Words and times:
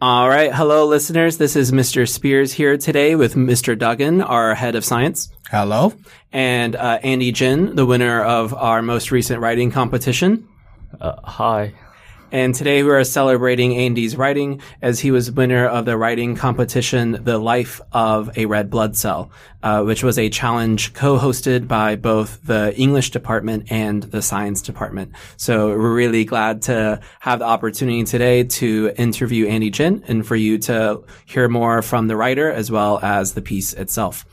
All 0.00 0.28
right. 0.28 0.54
Hello, 0.54 0.86
listeners. 0.86 1.38
This 1.38 1.56
is 1.56 1.72
Mr. 1.72 2.08
Speers 2.08 2.52
here 2.52 2.76
today 2.76 3.16
with 3.16 3.34
Mr. 3.34 3.76
Duggen, 3.76 4.24
our 4.24 4.54
head 4.54 4.76
of 4.76 4.84
science. 4.84 5.28
Hello. 5.50 5.92
And 6.32 6.76
uh, 6.76 7.00
Andy 7.02 7.32
Jin, 7.32 7.74
the 7.74 7.84
winner 7.84 8.22
of 8.22 8.54
our 8.54 8.80
most 8.80 9.10
recent 9.10 9.40
writing 9.40 9.72
competition. 9.72 10.46
Uh, 11.00 11.16
hi. 11.24 11.74
And 12.30 12.54
today 12.54 12.82
we 12.82 12.90
are 12.90 13.04
celebrating 13.04 13.74
Andy's 13.74 14.14
writing 14.14 14.60
as 14.82 15.00
he 15.00 15.10
was 15.10 15.32
winner 15.32 15.66
of 15.66 15.86
the 15.86 15.96
writing 15.96 16.36
competition, 16.36 17.24
The 17.24 17.38
Life 17.38 17.80
of 17.90 18.36
a 18.36 18.44
Red 18.44 18.68
Blood 18.68 18.96
Cell, 18.96 19.30
uh, 19.62 19.82
which 19.82 20.04
was 20.04 20.18
a 20.18 20.28
challenge 20.28 20.92
co-hosted 20.92 21.66
by 21.66 21.96
both 21.96 22.44
the 22.44 22.76
English 22.76 23.12
department 23.12 23.72
and 23.72 24.02
the 24.02 24.20
science 24.20 24.60
department. 24.60 25.12
So 25.38 25.68
we're 25.68 25.94
really 25.94 26.26
glad 26.26 26.60
to 26.62 27.00
have 27.20 27.38
the 27.38 27.46
opportunity 27.46 28.04
today 28.04 28.44
to 28.44 28.92
interview 28.98 29.46
Andy 29.46 29.70
Jin 29.70 30.04
and 30.06 30.26
for 30.26 30.36
you 30.36 30.58
to 30.58 31.02
hear 31.24 31.48
more 31.48 31.80
from 31.80 32.08
the 32.08 32.16
writer 32.16 32.52
as 32.52 32.70
well 32.70 32.98
as 33.02 33.32
the 33.32 33.42
piece 33.42 33.72
itself. 33.72 34.26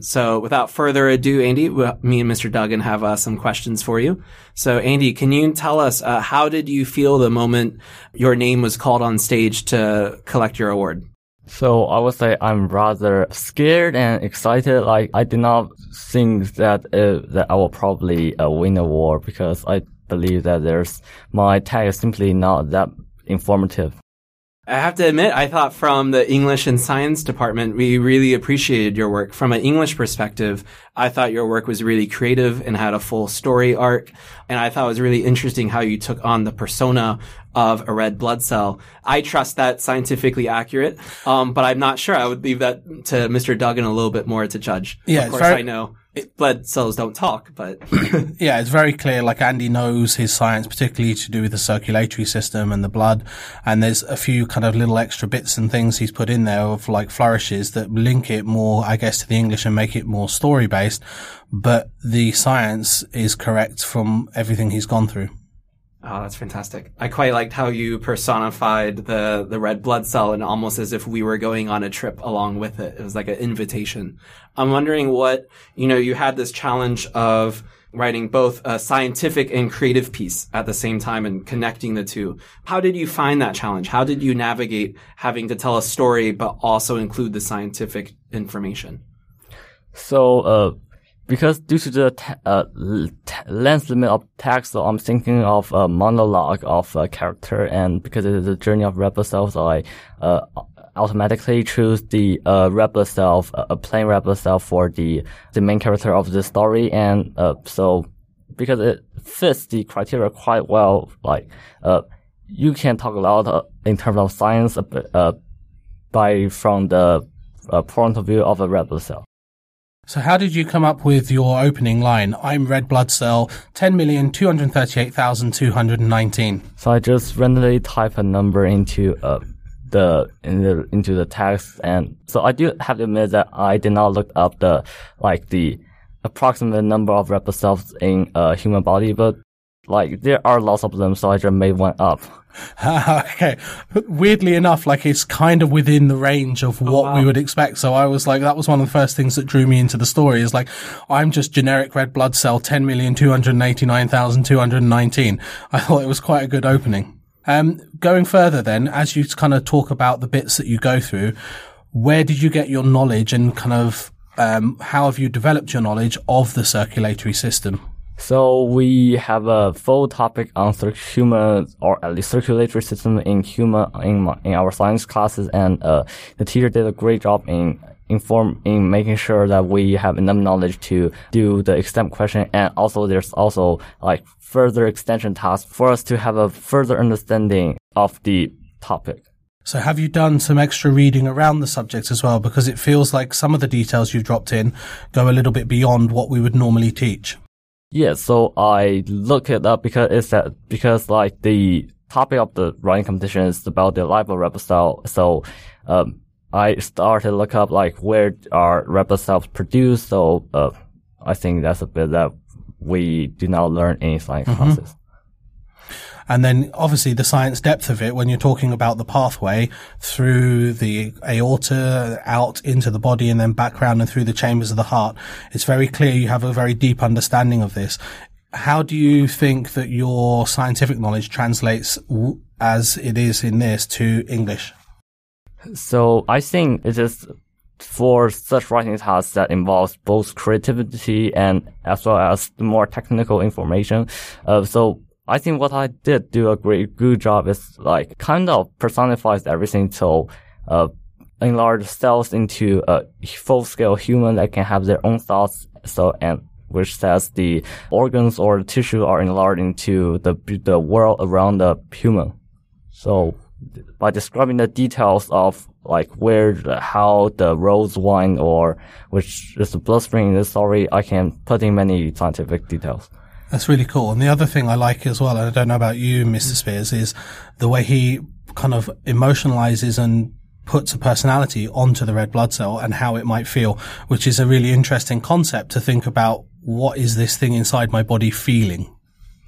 So 0.00 0.38
without 0.38 0.70
further 0.70 1.08
ado, 1.08 1.40
Andy, 1.40 1.68
me 1.68 2.20
and 2.20 2.30
Mr. 2.30 2.50
Duggen 2.50 2.82
have 2.82 3.04
uh, 3.04 3.16
some 3.16 3.36
questions 3.36 3.82
for 3.82 4.00
you. 4.00 4.22
So 4.54 4.78
Andy, 4.78 5.12
can 5.12 5.32
you 5.32 5.52
tell 5.52 5.80
us 5.80 6.02
uh, 6.02 6.20
how 6.20 6.48
did 6.48 6.68
you 6.68 6.84
feel 6.84 7.18
the 7.18 7.30
moment 7.30 7.80
your 8.12 8.34
name 8.34 8.62
was 8.62 8.76
called 8.76 9.02
on 9.02 9.18
stage 9.18 9.64
to 9.66 10.20
collect 10.24 10.58
your 10.58 10.70
award? 10.70 11.04
So 11.46 11.86
I 11.86 11.98
would 11.98 12.14
say 12.14 12.36
I'm 12.40 12.68
rather 12.68 13.26
scared 13.30 13.96
and 13.96 14.22
excited. 14.22 14.82
Like 14.82 15.10
I 15.12 15.24
did 15.24 15.40
not 15.40 15.70
think 15.94 16.54
that 16.54 16.86
uh, 16.94 17.26
that 17.34 17.46
I 17.50 17.54
will 17.56 17.68
probably 17.68 18.36
uh, 18.38 18.48
win 18.48 18.74
the 18.74 18.82
award 18.82 19.24
because 19.26 19.64
I 19.66 19.82
believe 20.08 20.44
that 20.44 20.62
there's 20.62 21.02
my 21.32 21.58
tag 21.58 21.88
is 21.88 21.98
simply 21.98 22.32
not 22.34 22.70
that 22.70 22.88
informative. 23.26 23.99
I 24.70 24.74
have 24.78 24.94
to 24.96 25.04
admit, 25.08 25.32
I 25.34 25.48
thought 25.48 25.74
from 25.74 26.12
the 26.12 26.30
English 26.30 26.68
and 26.68 26.80
science 26.80 27.24
department, 27.24 27.74
we 27.76 27.98
really 27.98 28.34
appreciated 28.34 28.96
your 28.96 29.10
work. 29.10 29.32
From 29.34 29.52
an 29.52 29.62
English 29.62 29.96
perspective, 29.96 30.62
I 30.94 31.08
thought 31.08 31.32
your 31.32 31.48
work 31.48 31.66
was 31.66 31.82
really 31.82 32.06
creative 32.06 32.64
and 32.64 32.76
had 32.76 32.94
a 32.94 33.00
full 33.00 33.26
story 33.26 33.74
arc. 33.74 34.12
And 34.48 34.60
I 34.60 34.70
thought 34.70 34.84
it 34.84 34.88
was 34.88 35.00
really 35.00 35.24
interesting 35.24 35.68
how 35.70 35.80
you 35.80 35.98
took 35.98 36.24
on 36.24 36.44
the 36.44 36.52
persona 36.52 37.18
of 37.52 37.88
a 37.88 37.92
red 37.92 38.16
blood 38.16 38.42
cell. 38.42 38.78
I 39.02 39.22
trust 39.22 39.56
that 39.56 39.80
scientifically 39.80 40.46
accurate, 40.46 41.00
um, 41.26 41.52
but 41.52 41.64
I'm 41.64 41.80
not 41.80 41.98
sure. 41.98 42.14
I 42.14 42.26
would 42.26 42.44
leave 42.44 42.60
that 42.60 42.84
to 43.06 43.28
Mr. 43.28 43.58
Duggen 43.58 43.84
a 43.84 43.88
little 43.88 44.12
bit 44.12 44.28
more 44.28 44.46
to 44.46 44.58
judge. 44.58 45.00
Yeah, 45.04 45.24
of 45.24 45.30
course, 45.30 45.42
very- 45.42 45.56
I 45.56 45.62
know 45.62 45.96
blood 46.36 46.66
cells 46.66 46.96
don't 46.96 47.14
talk, 47.14 47.52
but 47.54 47.78
Yeah, 48.38 48.60
it's 48.60 48.68
very 48.68 48.92
clear. 48.92 49.22
Like 49.22 49.40
Andy 49.40 49.68
knows 49.68 50.16
his 50.16 50.32
science, 50.32 50.66
particularly 50.66 51.14
to 51.14 51.30
do 51.30 51.42
with 51.42 51.52
the 51.52 51.58
circulatory 51.58 52.24
system 52.24 52.72
and 52.72 52.82
the 52.82 52.88
blood. 52.88 53.24
And 53.64 53.82
there's 53.82 54.02
a 54.02 54.16
few 54.16 54.46
kind 54.46 54.64
of 54.64 54.74
little 54.74 54.98
extra 54.98 55.28
bits 55.28 55.56
and 55.56 55.70
things 55.70 55.98
he's 55.98 56.12
put 56.12 56.30
in 56.30 56.44
there 56.44 56.60
of 56.60 56.88
like 56.88 57.10
flourishes 57.10 57.72
that 57.72 57.90
link 57.90 58.30
it 58.30 58.44
more, 58.44 58.84
I 58.84 58.96
guess, 58.96 59.18
to 59.18 59.28
the 59.28 59.36
English 59.36 59.64
and 59.64 59.74
make 59.74 59.94
it 59.94 60.06
more 60.06 60.28
story 60.28 60.66
based. 60.66 61.02
But 61.52 61.90
the 62.04 62.32
science 62.32 63.02
is 63.12 63.34
correct 63.34 63.84
from 63.84 64.28
everything 64.34 64.70
he's 64.70 64.86
gone 64.86 65.08
through. 65.08 65.30
Oh, 66.02 66.22
that's 66.22 66.34
fantastic. 66.34 66.92
I 66.98 67.08
quite 67.08 67.34
liked 67.34 67.52
how 67.52 67.68
you 67.68 67.98
personified 67.98 69.04
the, 69.04 69.46
the 69.48 69.60
red 69.60 69.82
blood 69.82 70.06
cell 70.06 70.32
and 70.32 70.42
almost 70.42 70.78
as 70.78 70.94
if 70.94 71.06
we 71.06 71.22
were 71.22 71.36
going 71.36 71.68
on 71.68 71.82
a 71.82 71.90
trip 71.90 72.20
along 72.22 72.58
with 72.58 72.80
it. 72.80 72.96
It 72.98 73.02
was 73.02 73.14
like 73.14 73.28
an 73.28 73.34
invitation. 73.34 74.18
I'm 74.56 74.70
wondering 74.70 75.10
what, 75.10 75.46
you 75.74 75.86
know, 75.86 75.98
you 75.98 76.14
had 76.14 76.36
this 76.36 76.52
challenge 76.52 77.06
of 77.08 77.62
writing 77.92 78.28
both 78.28 78.62
a 78.64 78.78
scientific 78.78 79.50
and 79.50 79.70
creative 79.70 80.10
piece 80.10 80.48
at 80.54 80.64
the 80.64 80.72
same 80.72 80.98
time 80.98 81.26
and 81.26 81.46
connecting 81.46 81.94
the 81.94 82.04
two. 82.04 82.38
How 82.64 82.80
did 82.80 82.96
you 82.96 83.06
find 83.06 83.42
that 83.42 83.54
challenge? 83.54 83.88
How 83.88 84.04
did 84.04 84.22
you 84.22 84.34
navigate 84.34 84.96
having 85.16 85.48
to 85.48 85.56
tell 85.56 85.76
a 85.76 85.82
story, 85.82 86.30
but 86.30 86.56
also 86.62 86.96
include 86.96 87.34
the 87.34 87.40
scientific 87.40 88.12
information? 88.32 89.02
So, 89.92 90.40
uh, 90.40 90.70
because 91.26 91.60
due 91.60 91.78
to 91.78 91.90
the 91.90 92.36
uh, 92.44 92.64
length 93.46 93.88
limit 93.88 94.10
of 94.10 94.26
text, 94.36 94.72
so 94.72 94.84
I'm 94.84 94.98
thinking 94.98 95.44
of 95.44 95.72
a 95.72 95.86
monologue 95.88 96.64
of 96.64 96.94
a 96.96 97.06
character, 97.08 97.64
and 97.66 98.02
because 98.02 98.24
it 98.24 98.34
is 98.34 98.48
a 98.48 98.56
journey 98.56 98.84
of 98.84 98.98
red 98.98 99.14
blood 99.14 99.26
cells, 99.26 99.56
I 99.56 99.84
uh, 100.20 100.40
automatically 100.96 101.62
choose 101.64 102.02
the 102.02 102.40
uh, 102.44 103.04
cell, 103.04 103.46
uh, 103.54 103.66
a 103.70 103.76
plain 103.76 104.06
blood 104.06 104.38
cell 104.38 104.58
for 104.58 104.90
the 104.90 105.22
the 105.52 105.60
main 105.60 105.78
character 105.78 106.14
of 106.14 106.30
the 106.30 106.42
story, 106.42 106.90
and 106.92 107.32
uh, 107.36 107.54
so 107.64 108.06
because 108.56 108.80
it 108.80 109.00
fits 109.22 109.66
the 109.66 109.84
criteria 109.84 110.30
quite 110.30 110.68
well, 110.68 111.12
like 111.22 111.48
uh, 111.82 112.02
you 112.48 112.72
can 112.72 112.96
talk 112.96 113.14
a 113.14 113.20
lot 113.20 113.46
uh, 113.46 113.62
in 113.86 113.96
terms 113.96 114.18
of 114.18 114.32
science 114.32 114.76
by 116.10 116.48
from 116.48 116.88
the 116.88 117.22
point 117.86 118.16
of 118.16 118.26
view 118.26 118.42
of 118.42 118.60
a 118.60 118.66
blood 118.66 119.02
cell. 119.02 119.24
So 120.10 120.18
how 120.18 120.36
did 120.36 120.52
you 120.56 120.64
come 120.64 120.84
up 120.84 121.04
with 121.04 121.30
your 121.30 121.60
opening 121.60 122.00
line? 122.00 122.34
I'm 122.42 122.66
red 122.66 122.88
blood 122.88 123.12
cell 123.12 123.46
10,238,219. 123.74 126.62
So 126.74 126.90
I 126.90 126.98
just 126.98 127.36
randomly 127.36 127.78
type 127.78 128.18
a 128.18 128.24
number 128.24 128.66
into 128.66 129.16
uh, 129.22 129.38
the, 129.88 130.28
in 130.42 130.64
the 130.64 130.88
into 130.90 131.14
the 131.14 131.26
text, 131.26 131.78
and 131.84 132.16
so 132.26 132.42
I 132.42 132.50
do 132.50 132.72
have 132.80 132.96
to 132.96 133.04
admit 133.04 133.30
that 133.30 133.50
I 133.52 133.76
did 133.76 133.92
not 133.92 134.12
look 134.12 134.32
up 134.34 134.58
the 134.58 134.82
like 135.20 135.50
the 135.50 135.78
approximate 136.24 136.82
number 136.82 137.12
of 137.12 137.30
red 137.30 137.44
blood 137.44 137.54
cells 137.54 137.94
in 138.00 138.32
a 138.34 138.56
human 138.56 138.82
body, 138.82 139.12
but 139.12 139.36
like 139.90 140.22
there 140.22 140.44
are 140.46 140.60
lots 140.60 140.84
of 140.84 140.96
them, 140.96 141.14
so 141.14 141.30
I 141.30 141.38
just 141.38 141.52
made 141.52 141.72
one 141.72 141.94
up. 141.98 142.22
okay. 142.84 143.56
Weirdly 144.08 144.54
enough, 144.54 144.86
like 144.86 145.04
it's 145.06 145.24
kind 145.24 145.62
of 145.62 145.70
within 145.70 146.08
the 146.08 146.16
range 146.16 146.62
of 146.62 146.80
what 146.80 147.14
we 147.14 147.24
would 147.24 147.36
expect. 147.36 147.78
So 147.78 147.94
I 147.94 148.06
was 148.06 148.26
like, 148.26 148.42
that 148.42 148.56
was 148.56 148.66
one 148.68 148.80
of 148.80 148.86
the 148.86 148.92
first 148.92 149.16
things 149.16 149.36
that 149.36 149.46
drew 149.46 149.64
me 149.66 149.78
into 149.78 149.96
the 149.96 150.06
story 150.06 150.40
is 150.40 150.52
like, 150.52 150.68
I'm 151.08 151.30
just 151.30 151.52
generic 151.52 151.94
red 151.94 152.12
blood 152.12 152.34
cell 152.34 152.58
10,289,219. 152.60 155.40
I 155.72 155.80
thought 155.80 156.02
it 156.02 156.08
was 156.08 156.20
quite 156.20 156.42
a 156.42 156.48
good 156.48 156.66
opening. 156.66 157.18
Um, 157.46 157.80
going 157.98 158.26
further 158.26 158.60
then, 158.62 158.88
as 158.88 159.16
you 159.16 159.24
kind 159.24 159.54
of 159.54 159.64
talk 159.64 159.90
about 159.90 160.20
the 160.20 160.28
bits 160.28 160.58
that 160.58 160.66
you 160.66 160.78
go 160.78 161.00
through, 161.00 161.32
where 161.92 162.24
did 162.24 162.42
you 162.42 162.50
get 162.50 162.68
your 162.68 162.84
knowledge 162.84 163.32
and 163.32 163.56
kind 163.56 163.72
of, 163.72 164.12
um, 164.36 164.76
how 164.80 165.06
have 165.06 165.18
you 165.18 165.28
developed 165.28 165.72
your 165.72 165.82
knowledge 165.82 166.16
of 166.28 166.54
the 166.54 166.64
circulatory 166.64 167.32
system? 167.32 167.80
So 168.20 168.64
we 168.64 169.14
have 169.14 169.46
a 169.46 169.72
full 169.72 170.06
topic 170.06 170.52
on 170.54 170.74
human 171.14 171.66
or 171.80 172.04
at 172.04 172.14
least 172.14 172.30
circulatory 172.30 172.82
system 172.82 173.18
in 173.20 173.42
human 173.42 173.90
in 174.04 174.28
in 174.44 174.54
our 174.54 174.70
science 174.70 175.04
classes, 175.06 175.48
and 175.48 175.82
uh, 175.82 176.04
the 176.36 176.44
teacher 176.44 176.68
did 176.68 176.86
a 176.86 176.92
great 176.92 177.22
job 177.22 177.42
in 177.48 177.80
inform 178.08 178.60
in 178.64 178.90
making 178.90 179.16
sure 179.16 179.48
that 179.48 179.66
we 179.66 179.94
have 179.94 180.18
enough 180.18 180.36
knowledge 180.36 180.78
to 180.80 181.10
do 181.32 181.62
the 181.62 181.74
exam 181.76 182.10
question, 182.10 182.48
and 182.52 182.72
also 182.76 183.06
there's 183.06 183.32
also 183.32 183.80
like 184.02 184.22
further 184.38 184.86
extension 184.86 185.34
tasks 185.34 185.72
for 185.72 185.90
us 185.90 186.02
to 186.04 186.16
have 186.16 186.36
a 186.36 186.50
further 186.50 187.00
understanding 187.00 187.78
of 187.96 188.22
the 188.22 188.52
topic. 188.80 189.24
So 189.64 189.78
have 189.78 189.98
you 189.98 190.08
done 190.08 190.40
some 190.40 190.58
extra 190.58 190.90
reading 190.90 191.26
around 191.26 191.60
the 191.60 191.66
subject 191.66 192.10
as 192.10 192.22
well? 192.22 192.38
Because 192.38 192.68
it 192.68 192.78
feels 192.78 193.14
like 193.14 193.34
some 193.34 193.54
of 193.54 193.60
the 193.60 193.66
details 193.66 194.12
you've 194.12 194.24
dropped 194.24 194.52
in 194.52 194.72
go 195.12 195.28
a 195.28 195.32
little 195.32 195.52
bit 195.52 195.68
beyond 195.68 196.12
what 196.12 196.28
we 196.28 196.40
would 196.40 196.54
normally 196.54 196.92
teach. 196.92 197.36
Yeah, 197.92 198.14
so 198.14 198.52
I 198.56 199.02
look 199.08 199.50
it 199.50 199.66
up 199.66 199.82
because 199.82 200.12
it's 200.12 200.30
that 200.30 200.68
because 200.68 201.10
like 201.10 201.42
the 201.42 201.90
topic 202.08 202.38
of 202.38 202.54
the 202.54 202.72
writing 202.80 203.04
competition 203.04 203.42
is 203.46 203.66
about 203.66 203.96
the 203.96 204.04
life 204.04 204.28
of 204.28 204.38
rebel 204.38 204.60
cell. 204.60 205.02
So 205.06 205.42
um, 205.88 206.20
I 206.52 206.76
started 206.76 207.30
to 207.30 207.36
look 207.36 207.56
up 207.56 207.70
like 207.70 207.96
where 208.00 208.36
are 208.52 208.84
rebel 208.86 209.16
cells 209.16 209.48
produced. 209.48 210.08
So 210.08 210.48
uh, 210.54 210.70
I 211.20 211.34
think 211.34 211.62
that's 211.62 211.82
a 211.82 211.86
bit 211.86 212.12
that 212.12 212.30
we 212.78 213.26
do 213.26 213.48
not 213.48 213.72
learn 213.72 213.98
in 214.00 214.20
science 214.20 214.48
classes. 214.56 214.94
And 216.30 216.44
then 216.44 216.70
obviously 216.74 217.12
the 217.12 217.24
science 217.24 217.60
depth 217.60 217.90
of 217.90 218.00
it 218.00 218.14
when 218.14 218.28
you're 218.28 218.38
talking 218.38 218.72
about 218.72 218.98
the 218.98 219.04
pathway 219.04 219.68
through 219.98 220.74
the 220.74 221.12
aorta 221.28 222.22
out 222.24 222.60
into 222.64 222.88
the 222.92 223.00
body 223.00 223.28
and 223.30 223.40
then 223.40 223.50
back 223.52 223.82
around 223.82 224.00
and 224.00 224.08
through 224.08 224.22
the 224.22 224.32
chambers 224.32 224.70
of 224.70 224.76
the 224.76 224.84
heart. 224.84 225.16
It's 225.50 225.64
very 225.64 225.88
clear 225.88 226.12
you 226.12 226.28
have 226.28 226.44
a 226.44 226.52
very 226.52 226.72
deep 226.72 227.02
understanding 227.02 227.62
of 227.62 227.74
this. 227.74 227.98
How 228.52 228.80
do 228.80 228.96
you 228.96 229.26
think 229.26 229.72
that 229.72 229.88
your 229.88 230.46
scientific 230.46 231.00
knowledge 231.00 231.30
translates 231.30 231.98
as 232.60 232.96
it 232.98 233.18
is 233.18 233.42
in 233.42 233.58
this 233.58 233.84
to 233.88 234.24
English? 234.28 234.72
So 235.74 236.24
I 236.28 236.40
think 236.40 236.82
it 236.84 236.96
is 236.96 237.26
for 237.80 238.30
such 238.30 238.70
writing 238.70 238.96
tasks 238.98 239.32
that 239.32 239.50
involves 239.50 239.96
both 240.04 240.36
creativity 240.36 241.34
and 241.34 241.68
as 241.84 242.06
well 242.06 242.18
as 242.18 242.50
the 242.50 242.62
more 242.62 242.86
technical 242.86 243.40
information. 243.40 244.06
Uh, 244.46 244.64
so 244.64 245.00
I 245.30 245.38
think 245.38 245.60
what 245.60 245.72
I 245.72 245.86
did 245.86 246.32
do 246.32 246.50
a 246.50 246.56
great 246.56 246.96
good 246.96 247.20
job 247.20 247.46
is 247.46 247.78
like 247.78 248.18
kind 248.18 248.50
of 248.50 248.76
personifies 248.80 249.46
everything 249.46 249.88
to 249.90 250.26
uh, 250.66 250.88
enlarge 251.40 251.86
cells 251.86 252.32
into 252.32 252.82
a 252.88 253.04
full 253.24 253.64
scale 253.64 253.94
human 253.94 254.34
that 254.34 254.50
can 254.50 254.64
have 254.64 254.86
their 254.86 255.04
own 255.06 255.20
thoughts. 255.20 255.68
So 255.84 256.12
and 256.20 256.42
which 256.66 256.96
says 256.96 257.30
the 257.30 257.62
organs 257.90 258.40
or 258.40 258.58
the 258.58 258.64
tissue 258.64 259.04
are 259.04 259.22
enlarged 259.22 259.60
into 259.60 260.18
the 260.18 260.34
the 260.64 260.80
world 260.80 261.18
around 261.20 261.58
the 261.58 261.76
human. 261.94 262.32
So 262.90 263.36
by 264.00 264.10
describing 264.10 264.56
the 264.56 264.66
details 264.66 265.30
of 265.30 265.68
like 265.84 266.10
where, 266.16 266.54
the, 266.54 266.80
how 266.80 267.30
the 267.36 267.56
roads 267.56 267.96
wind 267.96 268.40
or 268.40 268.78
which 269.10 269.56
is 269.58 269.70
the 269.70 269.78
bloodstream 269.78 270.30
in 270.30 270.34
the 270.34 270.44
story, 270.44 270.88
I 270.90 271.02
can 271.02 271.32
put 271.44 271.62
in 271.62 271.76
many 271.76 272.12
scientific 272.14 272.66
details. 272.66 273.08
That's 273.50 273.68
really 273.68 273.84
cool. 273.84 274.12
And 274.12 274.22
the 274.22 274.28
other 274.28 274.46
thing 274.46 274.68
I 274.68 274.76
like 274.76 275.06
as 275.06 275.20
well, 275.20 275.36
and 275.36 275.46
I 275.46 275.50
don't 275.50 275.68
know 275.68 275.76
about 275.76 275.96
you, 275.96 276.24
Mr. 276.24 276.54
Speers, 276.54 276.92
is 276.92 277.14
the 277.58 277.68
way 277.68 277.82
he 277.82 278.20
kind 278.54 278.74
of 278.74 278.88
emotionalizes 279.06 280.02
and 280.02 280.34
puts 280.64 280.92
a 280.92 280.98
personality 280.98 281.66
onto 281.68 282.04
the 282.04 282.14
red 282.14 282.30
blood 282.30 282.52
cell 282.52 282.78
and 282.78 282.94
how 282.94 283.16
it 283.16 283.26
might 283.26 283.48
feel, 283.48 283.74
which 284.06 284.26
is 284.26 284.38
a 284.38 284.46
really 284.46 284.70
interesting 284.70 285.20
concept 285.20 285.72
to 285.72 285.80
think 285.80 286.06
about 286.06 286.44
what 286.60 286.96
is 286.96 287.16
this 287.16 287.36
thing 287.36 287.54
inside 287.54 287.90
my 287.90 288.02
body 288.02 288.30
feeling? 288.30 288.94